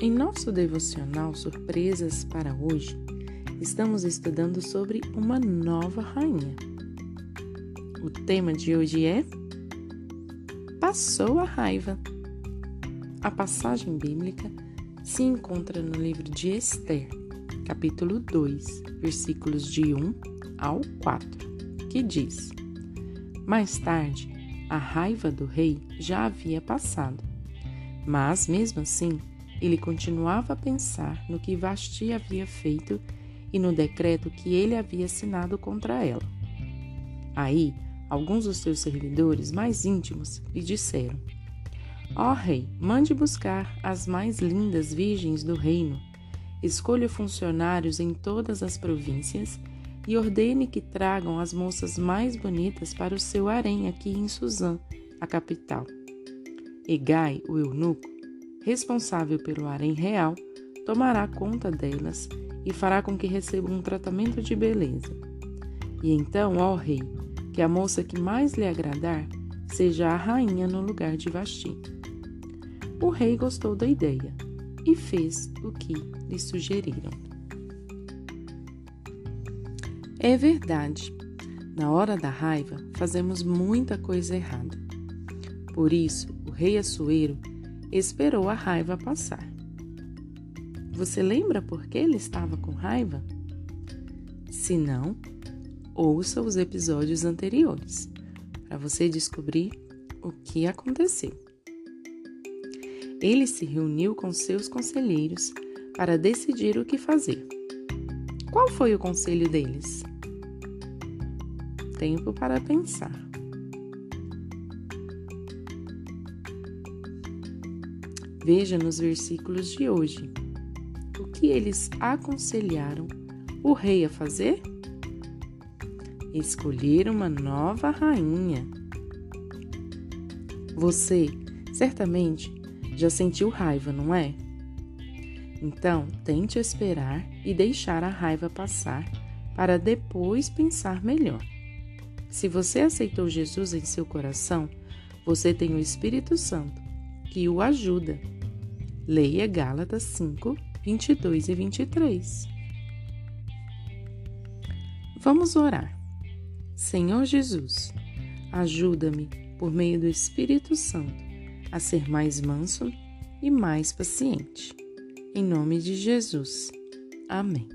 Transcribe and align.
Em 0.00 0.12
nosso 0.12 0.52
devocional 0.52 1.34
Surpresas 1.34 2.22
para 2.22 2.54
hoje, 2.54 2.96
estamos 3.60 4.04
estudando 4.04 4.62
sobre 4.62 5.00
uma 5.12 5.40
nova 5.40 6.00
rainha. 6.00 6.54
O 8.00 8.08
tema 8.08 8.52
de 8.52 8.76
hoje 8.76 9.04
é 9.04 9.24
Passou 10.78 11.40
a 11.40 11.44
raiva. 11.44 11.98
A 13.22 13.30
passagem 13.32 13.98
bíblica 13.98 14.48
se 15.02 15.24
encontra 15.24 15.82
no 15.82 16.00
livro 16.00 16.22
de 16.22 16.50
Esther, 16.50 17.08
capítulo 17.66 18.20
2, 18.20 18.82
versículos 19.00 19.66
de 19.66 19.92
1 19.92 20.14
ao 20.58 20.80
4, 21.02 21.88
que 21.90 22.04
diz: 22.04 22.50
Mais 23.44 23.76
tarde, 23.78 24.30
a 24.70 24.78
raiva 24.78 25.28
do 25.32 25.44
rei 25.44 25.80
já 25.98 26.26
havia 26.26 26.60
passado, 26.60 27.24
mas 28.06 28.46
mesmo 28.46 28.82
assim 28.82 29.20
ele 29.60 29.76
continuava 29.76 30.52
a 30.52 30.56
pensar 30.56 31.24
no 31.28 31.38
que 31.38 31.56
Vasti 31.56 32.12
havia 32.12 32.46
feito 32.46 33.00
e 33.52 33.58
no 33.58 33.72
decreto 33.72 34.30
que 34.30 34.54
ele 34.54 34.76
havia 34.76 35.06
assinado 35.06 35.58
contra 35.58 36.04
ela. 36.04 36.22
Aí, 37.34 37.74
alguns 38.10 38.44
dos 38.44 38.58
seus 38.58 38.80
servidores 38.80 39.50
mais 39.50 39.84
íntimos 39.84 40.42
lhe 40.54 40.62
disseram: 40.62 41.18
Ó 42.14 42.30
oh, 42.30 42.34
rei, 42.34 42.68
mande 42.80 43.14
buscar 43.14 43.78
as 43.82 44.06
mais 44.06 44.38
lindas 44.38 44.92
virgens 44.92 45.42
do 45.42 45.54
reino, 45.54 46.00
escolha 46.62 47.08
funcionários 47.08 48.00
em 48.00 48.12
todas 48.12 48.62
as 48.62 48.76
províncias 48.76 49.58
e 50.06 50.16
ordene 50.16 50.66
que 50.66 50.80
tragam 50.80 51.38
as 51.38 51.52
moças 51.52 51.98
mais 51.98 52.34
bonitas 52.34 52.94
para 52.94 53.14
o 53.14 53.18
seu 53.18 53.48
harém 53.48 53.88
aqui 53.88 54.10
em 54.10 54.26
Suzã, 54.26 54.78
a 55.20 55.26
capital. 55.26 55.86
Egai, 56.88 57.42
o 57.46 57.58
eunuco, 57.58 58.08
responsável 58.64 59.38
pelo 59.38 59.66
harém 59.66 59.92
real, 59.92 60.34
tomará 60.84 61.26
conta 61.26 61.70
delas 61.70 62.28
e 62.64 62.72
fará 62.72 63.02
com 63.02 63.16
que 63.16 63.26
recebam 63.26 63.76
um 63.76 63.82
tratamento 63.82 64.42
de 64.42 64.54
beleza. 64.54 65.16
E 66.02 66.12
então, 66.12 66.56
ó 66.56 66.74
rei, 66.74 67.02
que 67.52 67.62
a 67.62 67.68
moça 67.68 68.04
que 68.04 68.20
mais 68.20 68.54
lhe 68.54 68.66
agradar 68.66 69.26
seja 69.72 70.08
a 70.08 70.16
rainha 70.16 70.66
no 70.66 70.80
lugar 70.80 71.16
de 71.16 71.28
Vasti. 71.28 71.76
O 73.02 73.10
rei 73.10 73.36
gostou 73.36 73.74
da 73.74 73.86
ideia 73.86 74.34
e 74.84 74.94
fez 74.94 75.52
o 75.62 75.72
que 75.72 75.94
lhe 76.28 76.38
sugeriram. 76.38 77.10
É 80.18 80.36
verdade, 80.36 81.14
na 81.76 81.90
hora 81.90 82.16
da 82.16 82.30
raiva 82.30 82.76
fazemos 82.96 83.42
muita 83.42 83.96
coisa 83.96 84.34
errada. 84.34 84.76
Por 85.74 85.92
isso, 85.92 86.28
o 86.46 86.50
rei 86.50 86.76
Assuero 86.76 87.38
esperou 87.90 88.48
a 88.48 88.54
raiva 88.54 88.96
passar. 88.96 89.46
Você 90.92 91.22
lembra 91.22 91.62
por 91.62 91.86
que 91.86 91.98
ele 91.98 92.16
estava 92.16 92.56
com 92.56 92.72
raiva? 92.72 93.22
Se 94.50 94.76
não, 94.76 95.16
ouça 95.94 96.42
os 96.42 96.56
episódios 96.56 97.24
anteriores 97.24 98.10
para 98.66 98.76
você 98.76 99.08
descobrir 99.08 99.70
o 100.22 100.32
que 100.32 100.66
aconteceu. 100.66 101.32
Ele 103.20 103.46
se 103.46 103.64
reuniu 103.64 104.14
com 104.14 104.32
seus 104.32 104.68
conselheiros 104.68 105.52
para 105.96 106.16
decidir 106.16 106.78
o 106.78 106.84
que 106.84 106.98
fazer. 106.98 107.46
Qual 108.52 108.68
foi 108.68 108.94
o 108.94 108.98
conselho 108.98 109.48
deles? 109.48 110.02
Tempo 111.98 112.32
para 112.32 112.60
pensar. 112.60 113.27
Veja 118.48 118.78
nos 118.78 118.98
versículos 118.98 119.72
de 119.72 119.90
hoje 119.90 120.32
o 121.20 121.24
que 121.24 121.48
eles 121.48 121.90
aconselharam 122.00 123.06
o 123.62 123.74
rei 123.74 124.06
a 124.06 124.08
fazer? 124.08 124.62
Escolher 126.32 127.10
uma 127.10 127.28
nova 127.28 127.90
rainha. 127.90 128.66
Você 130.74 131.26
certamente 131.74 132.50
já 132.96 133.10
sentiu 133.10 133.50
raiva, 133.50 133.92
não 133.92 134.14
é? 134.14 134.34
Então, 135.60 136.06
tente 136.24 136.58
esperar 136.58 137.28
e 137.44 137.52
deixar 137.52 138.02
a 138.02 138.08
raiva 138.08 138.48
passar 138.48 139.04
para 139.54 139.78
depois 139.78 140.48
pensar 140.48 141.04
melhor. 141.04 141.44
Se 142.30 142.48
você 142.48 142.80
aceitou 142.80 143.28
Jesus 143.28 143.74
em 143.74 143.84
seu 143.84 144.06
coração, 144.06 144.70
você 145.26 145.52
tem 145.52 145.74
o 145.74 145.78
Espírito 145.78 146.34
Santo 146.38 146.80
que 147.30 147.46
o 147.46 147.60
ajuda 147.60 148.18
Leia 149.08 149.46
Gálatas 149.46 150.02
5, 150.02 150.54
22 150.84 151.48
e 151.48 151.54
23. 151.54 152.46
Vamos 155.18 155.56
orar. 155.56 155.98
Senhor 156.76 157.24
Jesus, 157.24 157.90
ajuda-me, 158.52 159.30
por 159.58 159.72
meio 159.72 159.98
do 159.98 160.06
Espírito 160.06 160.76
Santo, 160.76 161.24
a 161.72 161.80
ser 161.80 162.06
mais 162.06 162.42
manso 162.42 162.92
e 163.40 163.50
mais 163.50 163.92
paciente. 163.92 164.76
Em 165.34 165.42
nome 165.42 165.78
de 165.78 165.96
Jesus. 165.96 166.70
Amém. 167.30 167.66